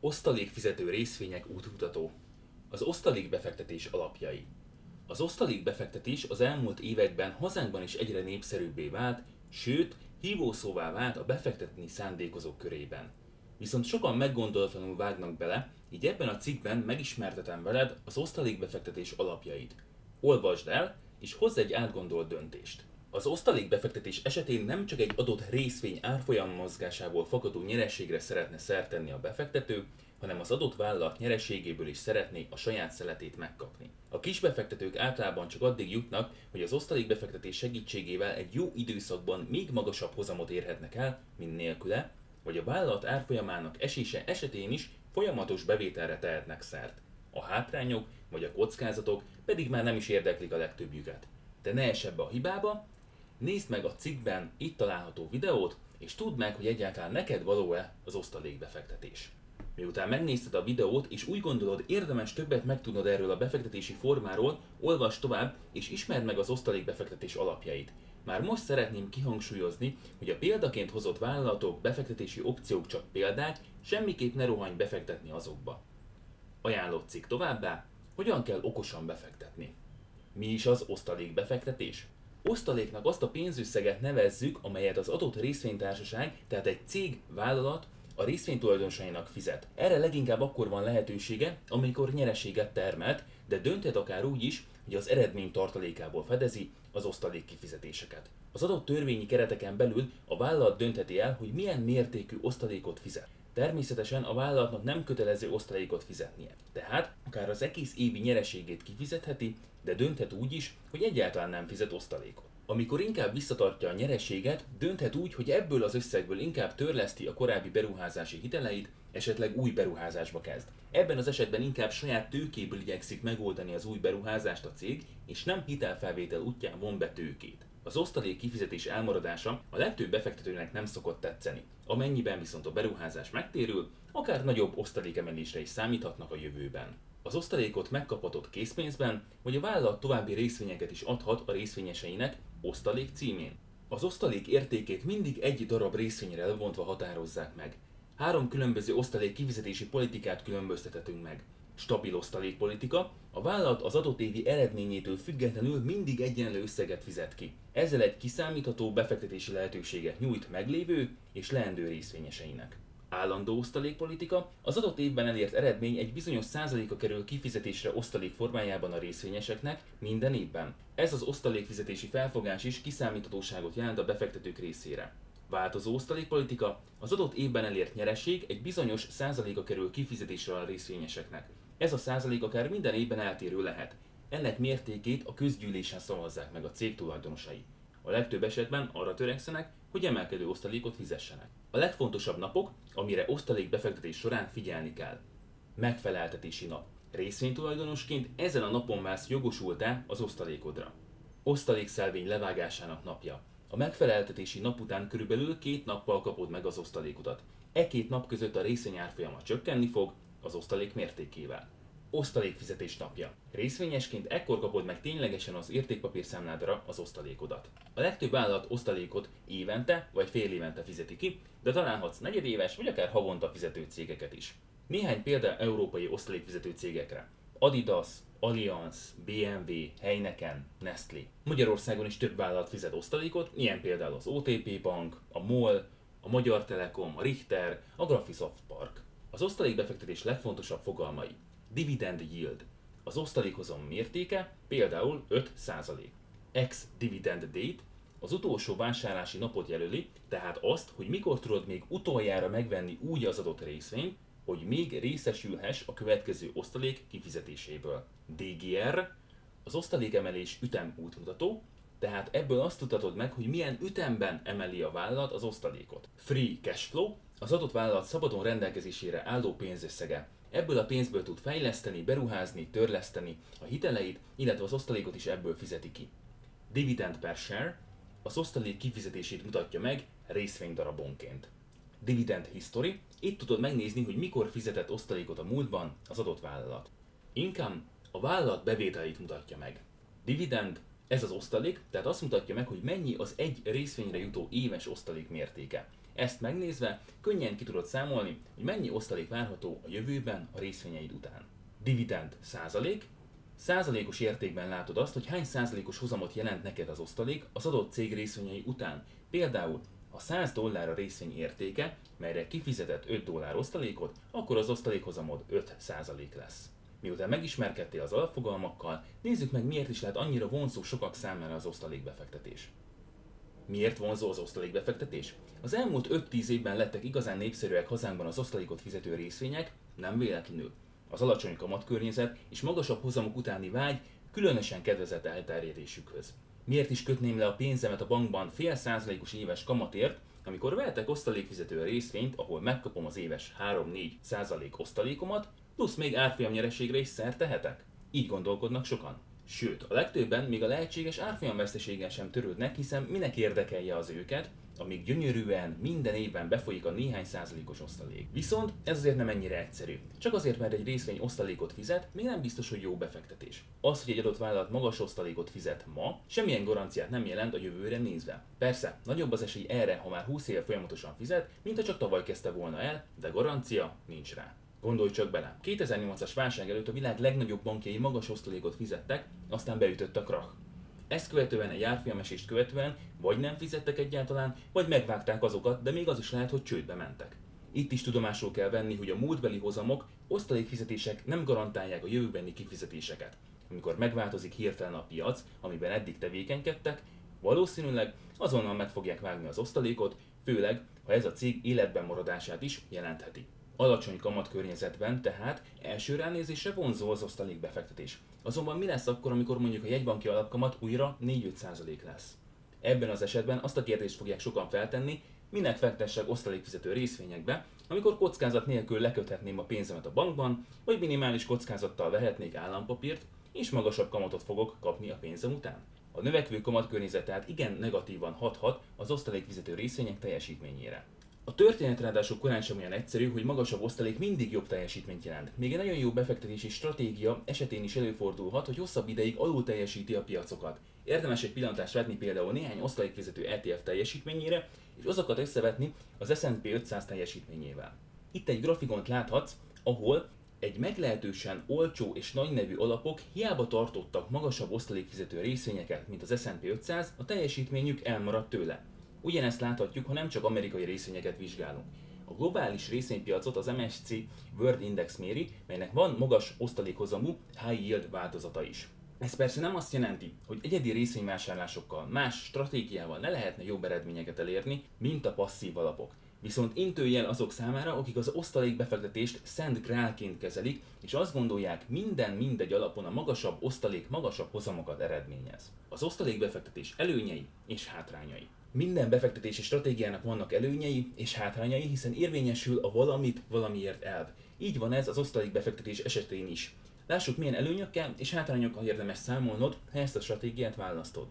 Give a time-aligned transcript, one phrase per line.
[0.00, 2.10] Osztalékfizető részvények útmutató.
[2.68, 4.46] Az osztalék befektetés alapjai.
[5.06, 11.24] Az osztalék befektetés az elmúlt években hazánkban is egyre népszerűbbé vált, sőt, hívószóvá vált a
[11.24, 13.10] befektetni szándékozók körében.
[13.56, 19.74] Viszont sokan meggondolatlanul vágnak bele, így ebben a cikkben megismertetem veled az osztalékbefektetés alapjait.
[20.20, 22.84] Olvasd el, és hozz egy átgondolt döntést.
[23.10, 29.10] Az osztalékbefektetés esetén nem csak egy adott részvény árfolyam mozgásából fakadó nyereségre szeretne szert tenni
[29.10, 29.86] a befektető,
[30.20, 33.90] hanem az adott vállalat nyereségéből is szeretné a saját szeletét megkapni.
[34.08, 40.12] A kisbefektetők általában csak addig jutnak, hogy az osztalékbefektetés segítségével egy jó időszakban még magasabb
[40.14, 42.10] hozamot érhetnek el, mint nélküle,
[42.42, 47.00] vagy a vállalat árfolyamának esése esetén is folyamatos bevételre tehetnek szert.
[47.30, 51.26] A hátrányok vagy a kockázatok pedig már nem is érdeklik a legtöbbjüket.
[51.62, 52.86] De ne ess ebbe a hibába,
[53.38, 58.14] nézd meg a cikkben itt található videót, és tudd meg, hogy egyáltalán neked való-e az
[58.14, 59.32] osztalékbefektetés.
[59.74, 65.20] Miután megnézted a videót, és úgy gondolod érdemes többet megtudnod erről a befektetési formáról, olvasd
[65.20, 67.92] tovább, és ismerd meg az osztalékbefektetés alapjait.
[68.24, 74.44] Már most szeretném kihangsúlyozni, hogy a példaként hozott vállalatok, befektetési opciók csak példák, semmiképp ne
[74.44, 75.82] rohanj befektetni azokba.
[76.62, 79.74] Ajánlott cikk továbbá, hogyan kell okosan befektetni.
[80.32, 82.06] Mi is az osztalékbefektetés?
[82.48, 89.26] Osztaléknak azt a pénzösszeget nevezzük, amelyet az adott részvénytársaság, tehát egy cég, vállalat a részvénytulajdonosainak
[89.26, 89.66] fizet.
[89.74, 95.08] Erre leginkább akkor van lehetősége, amikor nyereséget termelt, de dönthet akár úgy is, hogy az
[95.08, 98.30] eredmény tartalékából fedezi az osztalék kifizetéseket.
[98.52, 103.28] Az adott törvényi kereteken belül a vállalat döntheti el, hogy milyen mértékű osztalékot fizet.
[103.58, 106.50] Természetesen a vállalatnak nem kötelező osztalékot fizetnie.
[106.72, 111.92] Tehát akár az egész évi nyereségét kifizetheti, de dönthet úgy is, hogy egyáltalán nem fizet
[111.92, 112.44] osztalékot.
[112.66, 117.70] Amikor inkább visszatartja a nyereséget, dönthet úgy, hogy ebből az összegből inkább törleszti a korábbi
[117.70, 120.68] beruházási hiteleit, esetleg új beruházásba kezd.
[120.90, 125.62] Ebben az esetben inkább saját tőkéből igyekszik megoldani az új beruházást a cég, és nem
[125.66, 127.64] hitelfelvétel útján von be tőkét.
[127.88, 131.62] Az osztalék kifizetés elmaradása a legtöbb befektetőnek nem szokott tetszeni.
[131.86, 136.96] Amennyiben viszont a beruházás megtérül, akár nagyobb osztalékemelésre is számíthatnak a jövőben.
[137.22, 143.58] Az osztalékot megkaphatott készpénzben, vagy a vállalat további részvényeket is adhat a részvényeseinek osztalék címén.
[143.88, 147.76] Az osztalék értékét mindig egy darab részvényre lebontva határozzák meg.
[148.16, 151.44] Három különböző osztalék kifizetési politikát különböztethetünk meg.
[151.78, 157.52] Stabil osztalékpolitika, a vállalat az adott évi eredményétől függetlenül mindig egyenlő összeget fizet ki.
[157.72, 162.76] Ezzel egy kiszámítható befektetési lehetőséget nyújt meglévő és leendő részvényeseinek.
[163.08, 168.98] Állandó osztalékpolitika, az adott évben elért eredmény egy bizonyos százaléka kerül kifizetésre osztalék formájában a
[168.98, 170.74] részvényeseknek minden évben.
[170.94, 175.14] Ez az osztalékfizetési felfogás is kiszámíthatóságot jelent a befektetők részére.
[175.48, 181.48] Változó osztalékpolitika, az adott évben elért nyereség egy bizonyos százaléka kerül kifizetésre a részvényeseknek.
[181.78, 183.96] Ez a százalék akár minden évben eltérő lehet.
[184.28, 187.64] Ennek mértékét a közgyűlésen szavazzák meg a cég tulajdonosai.
[188.02, 191.48] A legtöbb esetben arra törekszenek, hogy emelkedő osztalékot fizessenek.
[191.70, 195.20] A legfontosabb napok, amire osztalék befektetés során figyelni kell.
[195.74, 196.86] Megfeleltetési nap.
[197.12, 200.92] Részvénytulajdonosként ezen a napon válsz jogosultá az osztalékodra.
[201.42, 203.40] Osztalékszelvény levágásának napja.
[203.68, 207.42] A megfeleltetési nap után körülbelül két nappal kapod meg az osztalékodat.
[207.72, 210.12] E két nap között a részvény árfolyama csökkenni fog
[210.42, 211.68] az osztalék mértékével.
[212.10, 213.32] Osztalékfizetés napja.
[213.52, 217.68] Részvényesként ekkor kapod meg ténylegesen az értékpapírszámládra az osztalékodat.
[217.94, 223.08] A legtöbb vállalat osztalékot évente vagy fél évente fizeti ki, de találhatsz negyedéves vagy akár
[223.08, 224.54] havonta fizető cégeket is.
[224.86, 227.28] Néhány példa európai osztalékfizető cégekre.
[227.58, 228.08] Adidas,
[228.40, 231.26] Allianz, BMW, Heineken, Nestlé.
[231.44, 235.86] Magyarországon is több vállalat fizet osztalékot, ilyen például az OTP Bank, a MOL,
[236.20, 239.02] a Magyar Telekom, a Richter, a Graphisoft Park.
[239.38, 241.28] Az osztalékbefektetés legfontosabb fogalmai.
[241.72, 242.64] Dividend yield.
[243.04, 246.08] Az osztalékozom mértéke például 5%.
[246.52, 247.82] Ex-dividend date
[248.18, 253.38] az utolsó vásárlási napot jelöli, tehát azt, hogy mikor tudod még utoljára megvenni úgy az
[253.38, 258.06] adott részvényt, hogy még részesülhess a következő osztalék kifizetéséből.
[258.36, 259.10] DGR
[259.64, 261.62] az osztalékemelés ütem útmutató,
[261.98, 266.08] tehát ebből azt tudhatod meg, hogy milyen ütemben emeli a vállalat az osztalékot.
[266.14, 270.28] Free cash flow az adott vállalat szabadon rendelkezésére álló pénzösszege.
[270.50, 275.92] Ebből a pénzből tud fejleszteni, beruházni, törleszteni a hiteleit, illetve az osztalékot is ebből fizeti
[275.92, 276.08] ki.
[276.72, 277.78] Dividend per share
[278.22, 281.48] az osztalék kifizetését mutatja meg részvénydarabonként.
[282.00, 286.90] Dividend History, itt tudod megnézni, hogy mikor fizetett osztalékot a múltban az adott vállalat.
[287.32, 289.80] Income a vállalat bevételeit mutatja meg.
[290.24, 294.88] Dividend, ez az osztalék, tehát azt mutatja meg, hogy mennyi az egy részvényre jutó éves
[294.88, 295.88] osztalék mértéke.
[296.18, 301.44] Ezt megnézve könnyen ki tudod számolni, hogy mennyi osztalék várható a jövőben a részvényeid után.
[301.82, 303.04] Dividend százalék,
[303.56, 308.14] Százalékos értékben látod azt, hogy hány százalékos hozamot jelent neked az osztalék az adott cég
[308.14, 309.04] részvényei után.
[309.30, 309.80] Például
[310.10, 315.74] a 100 dollár a részvény értéke, melyre kifizetett 5 dollár osztalékot, akkor az osztalékhozamod 5
[315.78, 316.70] százalék lesz.
[317.00, 322.70] Miután megismerkedtél az alapfogalmakkal, nézzük meg miért is lehet annyira vonzó sokak számára az osztalékbefektetés.
[323.68, 325.34] Miért vonzó az osztalékbefektetés?
[325.60, 330.72] Az elmúlt 5-10 évben lettek igazán népszerűek hazánkban az osztalékot fizető részvények, nem véletlenül.
[331.10, 334.00] Az alacsony kamatkörnyezet és magasabb hozamok utáni vágy
[334.32, 336.34] különösen kedvezett elterjedésükhöz.
[336.64, 341.82] Miért is kötném le a pénzemet a bankban fél százalékos éves kamatért, amikor vehetek osztalékfizető
[341.82, 347.84] részvényt, ahol megkapom az éves 3-4 százalék osztalékomat, plusz még árfolyam nyereségre is szert tehetek?
[348.10, 349.27] Így gondolkodnak sokan.
[349.50, 355.04] Sőt, a legtöbben még a lehetséges árfolyamveszteséggel sem törődnek, hiszen minek érdekelje az őket, amíg
[355.04, 358.28] gyönyörűen minden évben befolyik a néhány százalékos osztalék.
[358.32, 359.98] Viszont ez azért nem ennyire egyszerű.
[360.18, 363.64] Csak azért, mert egy részvény osztalékot fizet, még nem biztos, hogy jó befektetés.
[363.80, 367.98] Az, hogy egy adott vállalat magas osztalékot fizet ma, semmilyen garanciát nem jelent a jövőre
[367.98, 368.44] nézve.
[368.58, 372.22] Persze, nagyobb az esély erre, ha már 20 éve folyamatosan fizet, mint ha csak tavaly
[372.22, 374.56] kezdte volna el, de garancia nincs rá.
[374.80, 380.16] Gondolj csak bele, 2008-as válság előtt a világ legnagyobb bankjai magas osztalékot fizettek, aztán beütött
[380.16, 380.48] a krach.
[381.08, 386.18] Ezt követően egy árfolyamesést követően vagy nem fizettek egyáltalán, vagy megvágták azokat, de még az
[386.18, 387.36] is lehet, hogy csődbe mentek.
[387.72, 393.36] Itt is tudomásul kell venni, hogy a múltbeli hozamok, osztalékfizetések nem garantálják a jövőbeni kifizetéseket.
[393.70, 397.02] Amikor megváltozik hirtelen a piac, amiben eddig tevékenykedtek,
[397.40, 402.80] valószínűleg azonnal meg fogják vágni az osztalékot, főleg, ha ez a cég életben maradását is
[402.88, 403.46] jelentheti.
[403.80, 408.18] Alacsony kamatkörnyezetben tehát első ránézésre vonzó az osztalék befektetés.
[408.42, 412.36] Azonban mi lesz akkor, amikor mondjuk a jegybanki alapkamat újra 4-5% lesz?
[412.80, 418.66] Ebben az esetben azt a kérdést fogják sokan feltenni, minek fektessek osztalékfizető részvényekbe, amikor kockázat
[418.66, 424.76] nélkül leköthetném a pénzemet a bankban, vagy minimális kockázattal vehetnék állampapírt, és magasabb kamatot fogok
[424.80, 425.82] kapni a pénzem után.
[426.12, 431.06] A növekvő kamatkörnyezet tehát igen negatívan hathat az osztalékfizető részvények teljesítményére.
[431.48, 435.50] A történet ráadásul korán sem olyan egyszerű, hogy magasabb osztalék mindig jobb teljesítményt jelent.
[435.56, 440.22] Még egy nagyon jó befektetési stratégia esetén is előfordulhat, hogy hosszabb ideig alul teljesíti a
[440.22, 440.78] piacokat.
[441.04, 444.68] Érdemes egy pillantást vetni például néhány osztalékfizető ETF teljesítményére,
[445.00, 447.96] és azokat összevetni az S&P 500 teljesítményével.
[448.30, 450.28] Itt egy grafikont láthatsz, ahol
[450.58, 456.64] egy meglehetősen olcsó és nagy nevű alapok hiába tartottak magasabb osztalékfizető részvényeket, mint az S&P
[456.64, 458.84] 500, a teljesítményük elmaradt tőle.
[459.20, 461.84] Ugyanezt láthatjuk, ha nem csak amerikai részvényeket vizsgálunk.
[462.24, 464.10] A globális részvénypiacot az MSC
[464.58, 467.36] World Index méri, melynek van magas osztalékhozamú
[467.66, 468.88] high yield változata is.
[469.18, 474.82] Ez persze nem azt jelenti, hogy egyedi részvényvásárlásokkal, más stratégiával ne lehetne jobb eredményeket elérni,
[474.98, 476.12] mint a passzív alapok.
[476.40, 482.72] Viszont intőjel azok számára, akik az osztalékbefektetést szent grálként kezelik, és azt gondolják, minden mindegy
[482.72, 485.72] alapon a magasabb osztalék magasabb hozamokat eredményez.
[485.88, 488.48] Az osztalékbefektetés előnyei és hátrányai.
[488.72, 494.26] Minden befektetési stratégiának vannak előnyei és hátrányai, hiszen érvényesül a valamit valamiért elv.
[494.58, 496.74] Így van ez az osztalék befektetés esetén is.
[497.06, 501.26] Lássuk milyen előnyökkel és hátrányokkal érdemes számolnod, ha ezt a stratégiát választod.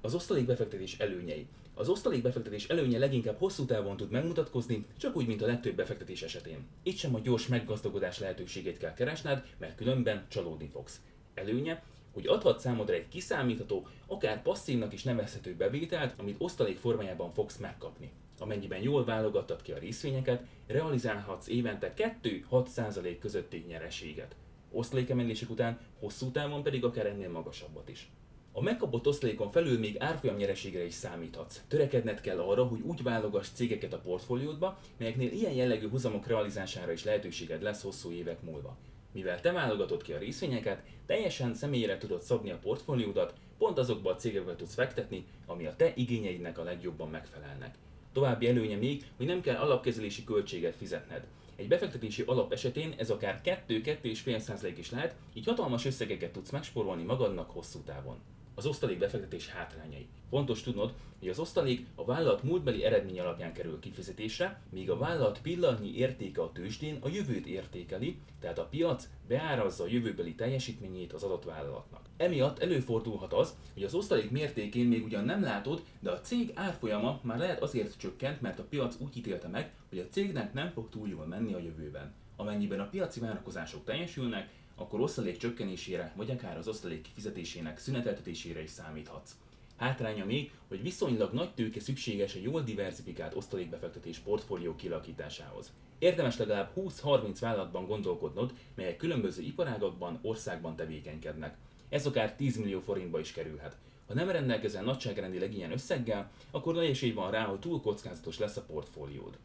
[0.00, 1.46] Az osztalék befektetés előnyei.
[1.74, 6.22] Az osztalék befektetés előnye leginkább hosszú távon tud megmutatkozni, csak úgy, mint a legtöbb befektetés
[6.22, 6.66] esetén.
[6.82, 11.00] Itt sem a gyors meggazdagodás lehetőségét kell keresned, mert különben csalódni fogsz.
[11.34, 17.56] Előnye, hogy adhat számodra egy kiszámítható, akár passzívnak is nevezhető bevételt, amit osztalék formájában fogsz
[17.56, 18.12] megkapni.
[18.38, 24.36] Amennyiben jól válogattad ki a részvényeket, realizálhatsz évente 2-6% közötti nyereséget.
[24.72, 28.10] Osztalékemelések után hosszú távon pedig akár ennél magasabbat is.
[28.52, 31.60] A megkapott osztalékon felül még árfolyam nyereségre is számíthatsz.
[31.68, 37.04] Törekedned kell arra, hogy úgy válogass cégeket a portfóliódba, melyeknél ilyen jellegű hozamok realizására is
[37.04, 38.76] lehetőséged lesz hosszú évek múlva.
[39.12, 44.16] Mivel te válogatod ki a részvényeket, teljesen személyre tudod szabni a portfóliódat, pont azokba a
[44.16, 47.74] cégekbe tudsz fektetni, ami a te igényeidnek a legjobban megfelelnek.
[48.12, 51.26] További előnye még, hogy nem kell alapkezelési költséget fizetned.
[51.56, 57.50] Egy befektetési alap esetén ez akár 2-2,5% is lehet, így hatalmas összegeket tudsz megspórolni magadnak
[57.50, 58.18] hosszú távon.
[58.60, 60.06] Az osztalék befektetés hátrányai.
[60.30, 65.40] Fontos tudnod, hogy az osztalék a vállalat múltbeli eredmény alapján kerül kifizetésre, míg a vállalat
[65.42, 71.22] pillanatnyi értéke a tőzsdén a jövőt értékeli, tehát a piac beárazza a jövőbeli teljesítményét az
[71.22, 72.00] adott vállalatnak.
[72.16, 77.20] Emiatt előfordulhat az, hogy az osztalék mértékén még ugyan nem látod, de a cég árfolyama
[77.22, 80.88] már lehet azért csökkent, mert a piac úgy ítélte meg, hogy a cégnek nem fog
[80.88, 82.14] túl jól menni a jövőben.
[82.36, 84.48] Amennyiben a piaci várakozások teljesülnek,
[84.80, 89.30] akkor osztalék csökkenésére, vagy akár az osztalék kifizetésének szüneteltetésére is számíthatsz.
[89.76, 95.72] Hátránya még, hogy viszonylag nagy tőke szükséges egy jól diversifikált osztalékbefektetés portfólió kialakításához.
[95.98, 101.56] Érdemes legalább 20-30 vállalatban gondolkodnod, melyek különböző iparágakban, országban tevékenykednek.
[101.88, 103.76] Ez akár 10 millió forintba is kerülhet.
[104.06, 108.56] Ha nem rendelkezel nagyságrendileg ilyen összeggel, akkor nagy esély van rá, hogy túl kockázatos lesz
[108.56, 109.38] a portfóliód.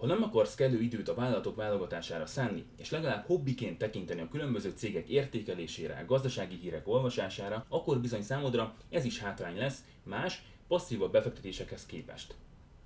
[0.00, 4.70] Ha nem akarsz kellő időt a vállalatok válogatására szánni, és legalább hobbiként tekinteni a különböző
[4.70, 11.12] cégek értékelésére, a gazdasági hírek olvasására, akkor bizony számodra ez is hátrány lesz más, passzívabb
[11.12, 12.34] befektetésekhez képest.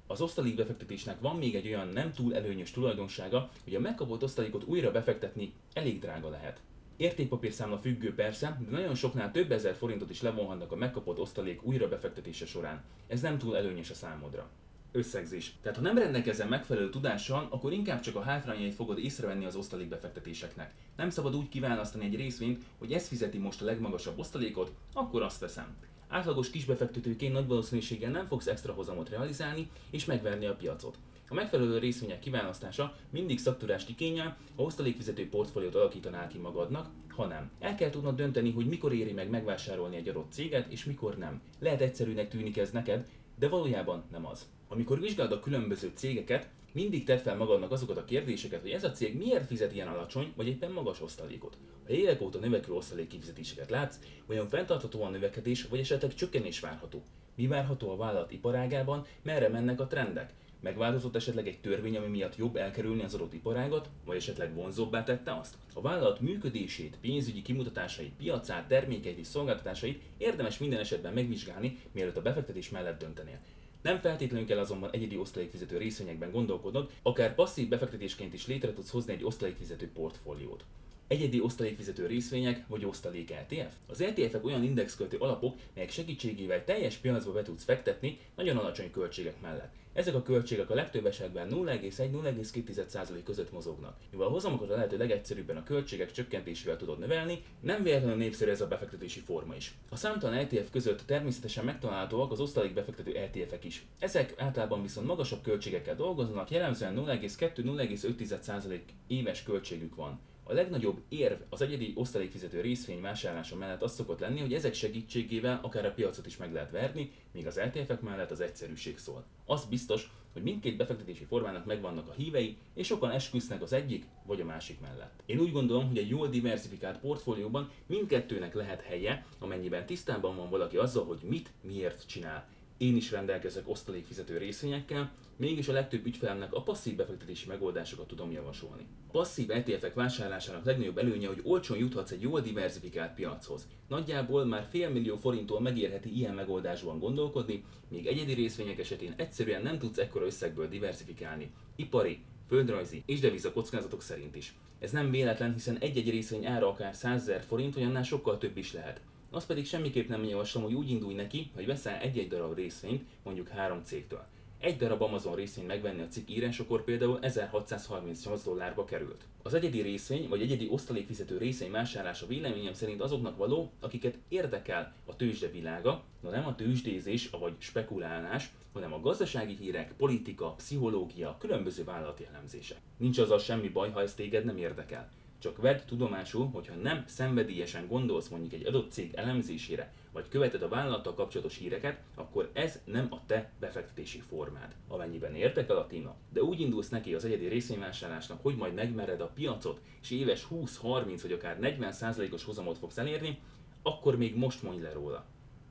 [0.07, 4.65] Az osztalék befektetésnek van még egy olyan nem túl előnyös tulajdonsága, hogy a megkapott osztalékot
[4.65, 6.61] újra befektetni elég drága lehet.
[6.97, 11.89] Értékpapírszámla függő persze, de nagyon soknál több ezer forintot is levonhatnak a megkapott osztalék újra
[11.89, 12.85] befektetése során.
[13.07, 14.51] Ez nem túl előnyös a számodra.
[14.97, 15.55] Összegzés.
[15.63, 19.89] Tehát ha nem rendelkezel megfelelő tudással, akkor inkább csak a hátrányait fogod észrevenni az osztalék
[19.89, 20.75] befektetéseknek.
[20.97, 25.41] Nem szabad úgy kiválasztani egy részvényt, hogy ez fizeti most a legmagasabb osztalékot, akkor azt
[25.41, 25.77] veszem.
[26.09, 30.99] Átlagos kisbefektetőként nagy valószínűséggel nem fogsz extra hozamot realizálni és megverni a piacot.
[31.29, 37.49] A megfelelő részvények kiválasztása mindig szaktudást igényel, ha osztalékfizető portfóliót alakítanál ki magadnak, ha.
[37.59, 41.41] El kell tudnod dönteni, hogy mikor éri meg megvásárolni egy adott céget, és mikor nem.
[41.59, 43.09] Lehet egyszerűnek tűnik ez neked,
[43.39, 44.47] de valójában nem az.
[44.69, 48.91] Amikor vizsgálod a különböző cégeket, mindig tedd fel magadnak azokat a kérdéseket, hogy ez a
[48.91, 51.57] cég miért fizet ilyen alacsony, vagy éppen magas osztalékot.
[51.87, 57.03] Ha évek óta növekvő osztalék kifizetéseket látsz, olyan fenntarthatóan növekedés, vagy esetleg csökkenés várható.
[57.35, 60.33] Mi várható a vállalat iparágában, merre mennek a trendek?
[60.61, 65.37] Megváltozott esetleg egy törvény, ami miatt jobb elkerülni az adott iparágat, vagy esetleg vonzóbbá tette
[65.37, 65.55] azt?
[65.75, 72.23] A vállalat működését, pénzügyi kimutatásait, piacát, termékeit és szolgáltatásait érdemes minden esetben megvizsgálni, mielőtt a
[72.23, 73.39] befektetés mellett döntenél.
[73.85, 79.13] Nem feltétlenül kell azonban egyedi osztalékfizető részvényekben gondolkodnod, akár passzív befektetésként is létre tudsz hozni
[79.13, 80.65] egy osztalékfizető portfóliót
[81.07, 83.75] egyedi osztalékfizető részvények vagy osztalék ETF.
[83.87, 89.41] Az ETF-ek olyan indexköltő alapok, melyek segítségével teljes piacba be tudsz fektetni nagyon alacsony költségek
[89.41, 89.73] mellett.
[89.95, 93.97] Ezek a költségek a legtöbb esetben 0,1-0,2% között mozognak.
[94.11, 98.61] Mivel a hozamokat a lehető legegyszerűbben a költségek csökkentésével tudod növelni, nem véletlenül népszerű ez
[98.61, 99.75] a befektetési forma is.
[99.89, 103.87] A számtalan ETF között természetesen megtalálhatóak az osztalék befektető ETF-ek is.
[103.99, 110.21] Ezek általában viszont magasabb költségekkel dolgoznak, jellemzően 0,2-0,5% éves költségük van.
[110.47, 115.61] A legnagyobb érv az egyedi osztalékfizető részvény vásárlása mellett az szokott lenni, hogy ezek segítségével
[115.63, 119.25] akár a piacot is meg lehet verni, míg az LTF-ek mellett az egyszerűség szól.
[119.47, 124.41] Az biztos, hogy mindkét befektetési formának megvannak a hívei, és sokan esküsznek az egyik vagy
[124.41, 125.23] a másik mellett.
[125.27, 130.77] Én úgy gondolom, hogy egy jól diversifikált portfólióban mindkettőnek lehet helye, amennyiben tisztában van valaki
[130.77, 132.49] azzal, hogy mit, miért csinál.
[132.77, 138.87] Én is rendelkezek osztalékfizető részvényekkel, mégis a legtöbb ügyfelemnek a passzív befektetési megoldásokat tudom javasolni.
[139.09, 143.69] A passzív ETF-ek vásárlásának legnagyobb előnye, hogy olcsón juthatsz egy jól diversifikált piachoz.
[143.89, 149.79] Nagyjából már fél millió forinttól megérheti ilyen megoldásban gondolkodni, míg egyedi részvények esetén egyszerűen nem
[149.79, 151.51] tudsz ekkora összegből diversifikálni.
[151.77, 154.55] Ipari, földrajzi és deviza kockázatok szerint is.
[154.79, 158.57] Ez nem véletlen, hiszen egy-egy részvény ára akár 100 000 forint, vagy annál sokkal több
[158.57, 159.01] is lehet.
[159.31, 163.49] Azt pedig semmiképp nem javaslom, hogy úgy indulj neki, hogy veszel egy-egy darab részvényt, mondjuk
[163.49, 164.27] három cégtől.
[164.59, 169.25] Egy darab Amazon részvény megvenni a cikk írásokor például 1638 dollárba került.
[169.43, 175.17] Az egyedi részvény vagy egyedi osztalékfizető részvény vásárlása véleményem szerint azoknak való, akiket érdekel a
[175.17, 181.85] tőzsde világa, de nem a tőzsdézés vagy spekulálás, hanem a gazdasági hírek, politika, pszichológia, különböző
[181.85, 182.79] vállalati elemzések.
[182.97, 185.11] Nincs azzal semmi baj, ha ez téged nem érdekel.
[185.39, 190.69] Csak vedd tudomásul, hogyha nem szenvedélyesen gondolsz mondjuk egy adott cég elemzésére, vagy követed a
[190.69, 194.75] vállalattal kapcsolatos híreket, akkor ez nem a te befektetési formád.
[194.89, 199.31] Amennyiben érdekel a téma, de úgy indulsz neki az egyedi részvényvásárlásnak, hogy majd megmered a
[199.35, 203.39] piacot, és éves 20-30 vagy akár 40%-os hozamot fogsz elérni,
[203.83, 205.25] akkor még most mondj le róla.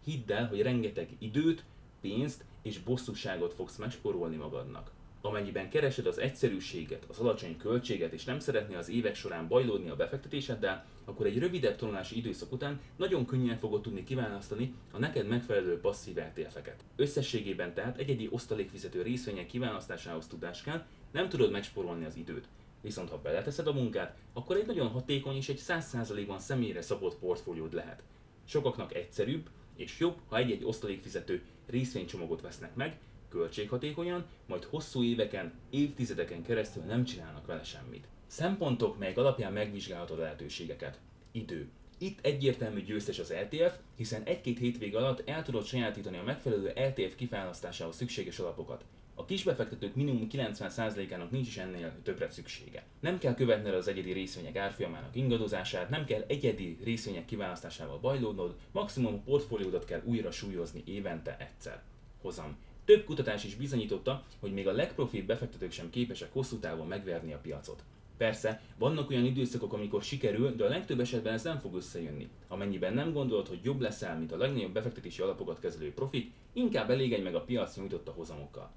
[0.03, 1.63] Hidd el, hogy rengeteg időt,
[2.01, 4.91] pénzt és bosszúságot fogsz megsporolni magadnak.
[5.25, 9.96] Amennyiben keresed az egyszerűséget, az alacsony költséget és nem szeretnél az évek során bajlódni a
[9.96, 15.80] befektetéseddel, akkor egy rövidebb tanulási időszak után nagyon könnyen fogod tudni kiválasztani a neked megfelelő
[15.80, 16.84] passzív ETF-eket.
[16.96, 22.48] Összességében tehát egyedi osztalékfizető részvények kiválasztásához tudás kell, nem tudod megsporolni az időt.
[22.82, 27.74] Viszont ha beleteszed a munkát, akkor egy nagyon hatékony és egy 100%-ban személyre szabott portfóliód
[27.74, 28.03] lehet.
[28.46, 33.00] Sokaknak egyszerűbb és jobb, ha egy-egy osztalékfizető részvénycsomagot vesznek meg,
[33.34, 38.08] költséghatékonyan, majd hosszú éveken, évtizedeken keresztül nem csinálnak vele semmit.
[38.28, 41.00] Szempontok, melyek alapján megvizsgálhatod a lehetőségeket.
[41.32, 41.70] Idő.
[41.98, 47.16] Itt egyértelmű győztes az LTF, hiszen egy-két hétvég alatt el tudod sajátítani a megfelelő LTF
[47.16, 48.84] kifejlesztásához szükséges alapokat.
[49.16, 52.84] A kisbefektetők minimum 90%-ának nincs is ennél többre szüksége.
[53.00, 59.13] Nem kell követned az egyedi részvények árfolyamának ingadozását, nem kell egyedi részvények kiválasztásával bajlódnod, maximum
[59.13, 61.82] a portfóliódat kell újra súlyozni évente egyszer.
[62.22, 62.58] Hozam.
[62.86, 67.38] Több kutatás is bizonyította, hogy még a legprofibb befektetők sem képesek hosszú távon megverni a
[67.38, 67.84] piacot.
[68.18, 72.30] Persze, vannak olyan időszakok, amikor sikerül, de a legtöbb esetben ez nem fog összejönni.
[72.48, 77.22] Amennyiben nem gondolod, hogy jobb leszel, mint a legnagyobb befektetési alapokat kezelő profik, inkább elégedj
[77.22, 78.72] meg a piac nyújtotta hozamokkal.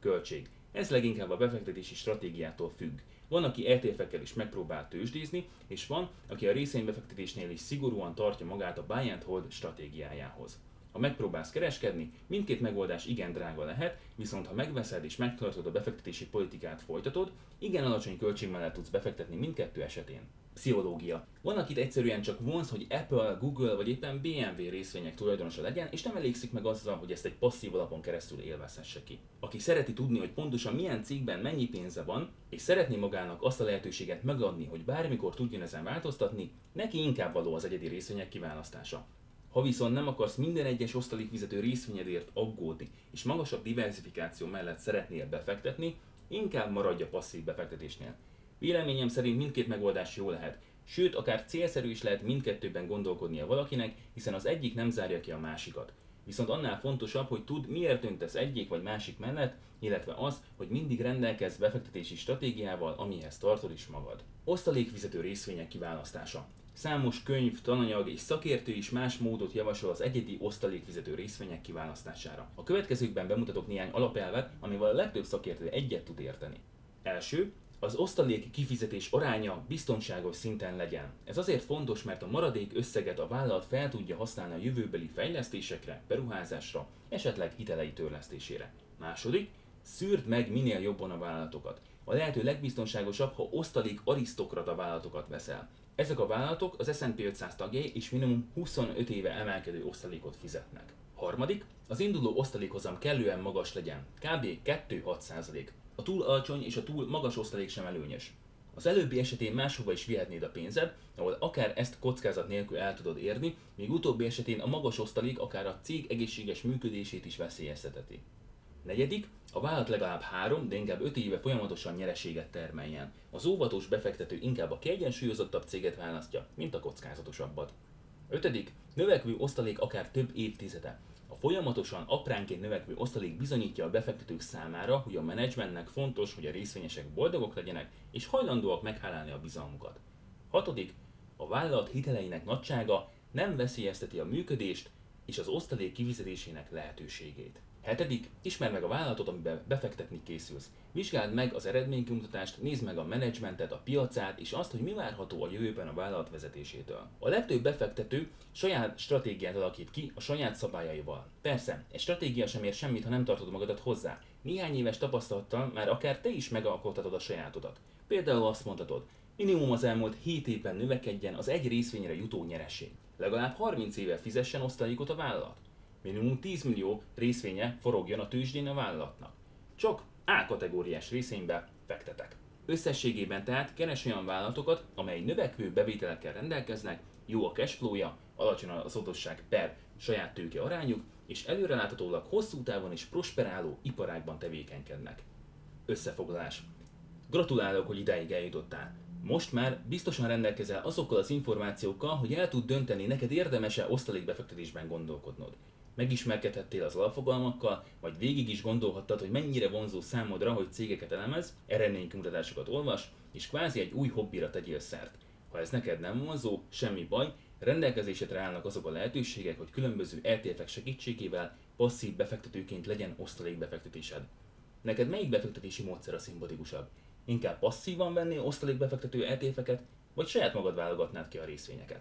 [0.00, 0.48] Költség.
[0.72, 2.98] Ez leginkább a befektetési stratégiától függ.
[3.28, 8.78] Van, aki ETF-ekkel is megpróbál tőzsdézni, és van, aki a részvénybefektetésnél is szigorúan tartja magát
[8.78, 10.58] a buy and hold stratégiájához.
[10.96, 16.26] Ha megpróbálsz kereskedni, mindkét megoldás igen drága lehet, viszont ha megveszed és megtartod a befektetési
[16.26, 20.20] politikát folytatod, igen alacsony költség mellett tudsz befektetni mindkettő esetén.
[20.54, 21.26] Pszichológia.
[21.42, 26.02] Van, akit egyszerűen csak vonz, hogy Apple, Google vagy éppen BMW részvények tulajdonosa legyen, és
[26.02, 29.18] nem elégszik meg azzal, hogy ezt egy passzív alapon keresztül élvezhesse ki.
[29.40, 33.64] Aki szereti tudni, hogy pontosan milyen cégben mennyi pénze van, és szeretné magának azt a
[33.64, 39.06] lehetőséget megadni, hogy bármikor tudjon ezen változtatni, neki inkább való az egyedi részvények kiválasztása.
[39.56, 45.96] Ha viszont nem akarsz minden egyes osztalékfizető részvényedért aggódni, és magasabb diversifikáció mellett szeretnél befektetni,
[46.28, 48.14] inkább maradj a passzív befektetésnél.
[48.58, 54.34] Véleményem szerint mindkét megoldás jó lehet, sőt akár célszerű is lehet mindkettőben gondolkodnia valakinek, hiszen
[54.34, 55.92] az egyik nem zárja ki a másikat.
[56.24, 61.00] Viszont annál fontosabb, hogy tud miért döntesz egyik vagy másik mellett, illetve az, hogy mindig
[61.00, 64.22] rendelkezz befektetési stratégiával, amihez tartod is magad.
[64.44, 66.46] Osztalékfizető részvények kiválasztása.
[66.76, 72.48] Számos könyv, tananyag és szakértő is más módot javasol az egyedi osztalékfizető részvények kiválasztására.
[72.54, 76.56] A következőkben bemutatok néhány alapelvet, amivel a legtöbb szakértő egyet tud érteni.
[77.02, 81.12] Első, az osztalék kifizetés aránya biztonságos szinten legyen.
[81.24, 86.02] Ez azért fontos, mert a maradék összeget a vállalat fel tudja használni a jövőbeli fejlesztésekre,
[86.08, 88.72] beruházásra, esetleg hitelei törlesztésére.
[88.98, 89.50] Második,
[89.82, 91.80] szűrd meg minél jobban a vállalatokat.
[92.04, 95.68] A lehető legbiztonságosabb, ha osztalék arisztokrata vállalatokat veszel.
[95.96, 100.92] Ezek a vállalatok az S&P 500 tagjai és minimum 25 éve emelkedő osztalékot fizetnek.
[101.14, 104.46] Harmadik, az induló osztalékhozam kellően magas legyen, kb.
[104.64, 105.68] 2-6%.
[105.94, 108.34] A túl alacsony és a túl magas osztalék sem előnyös.
[108.74, 113.18] Az előbbi esetén máshova is vihetnéd a pénzed, ahol akár ezt kockázat nélkül el tudod
[113.18, 118.20] érni, míg utóbbi esetén a magas osztalék akár a cég egészséges működését is veszélyezteteti.
[118.86, 123.12] Negyedik, a vállalat legalább három, de inkább öt éve folyamatosan nyereséget termeljen.
[123.30, 127.72] Az óvatos befektető inkább a kiegyensúlyozottabb céget választja, mint a kockázatosabbat.
[128.28, 131.00] Ötödik, növekvő osztalék akár több évtizede.
[131.28, 136.50] A folyamatosan apránként növekvő osztalék bizonyítja a befektetők számára, hogy a menedzsmentnek fontos, hogy a
[136.50, 140.00] részvényesek boldogok legyenek és hajlandóak meghálálni a bizalmukat.
[140.50, 140.94] Hatodik,
[141.36, 144.90] a vállalat hiteleinek nagysága nem veszélyezteti a működést
[145.24, 147.60] és az osztalék kifizetésének lehetőségét.
[147.86, 150.70] Hetedik, ismerd meg a vállalatot, amiben befektetni készülsz.
[150.92, 155.42] Vizsgáld meg az eredménykimutatást, nézd meg a menedzsmentet, a piacát, és azt, hogy mi várható
[155.42, 157.08] a jövőben a vállalat vezetésétől.
[157.18, 161.26] A legtöbb befektető saját stratégiát alakít ki a saját szabályaival.
[161.42, 164.20] Persze, egy stratégia sem ér semmit, ha nem tartod magadat hozzá.
[164.42, 167.80] Néhány éves tapasztalattal már akár te is megalkothatod a sajátodat.
[168.06, 169.04] Például azt mondhatod,
[169.36, 172.90] minimum az elmúlt 7 évben növekedjen az egy részvényre jutó nyereség.
[173.16, 175.56] Legalább 30 éve fizessen osztalékot a vállalat
[176.06, 179.32] minimum 10 millió részvénye forogjon a tőzsdén a vállalatnak.
[179.76, 182.36] Csak A kategóriás részvénybe fektetek.
[182.66, 189.42] Összességében tehát keres olyan vállalatokat, amely növekvő bevételekkel rendelkeznek, jó a cashflowja, alacsony az adosság
[189.48, 195.22] per saját tőke arányuk, és előreláthatólag hosszú távon is prosperáló iparágban tevékenykednek.
[195.86, 196.62] Összefoglalás.
[197.30, 198.94] Gratulálok, hogy idáig eljutottál.
[199.22, 205.56] Most már biztosan rendelkezel azokkal az információkkal, hogy el tud dönteni, neked érdemese osztalékbefektetésben gondolkodnod
[205.96, 212.68] megismerkedhettél az alapfogalmakkal, vagy végig is gondolhattad, hogy mennyire vonzó számodra, hogy cégeket elemez, eredménykumutatásokat
[212.68, 215.14] olvas, és kvázi egy új hobbira tegyél szert.
[215.50, 220.68] Ha ez neked nem vonzó, semmi baj, rendelkezésedre állnak azok a lehetőségek, hogy különböző ETF-ek
[220.68, 224.22] segítségével passzív befektetőként legyen osztalékbefektetésed.
[224.82, 226.88] Neked melyik befektetési módszer a szimpatikusabb?
[227.24, 229.82] Inkább passzívan venni osztalékbefektető ETF-eket,
[230.14, 232.00] vagy saját magad válogatnád ki a részvényeket?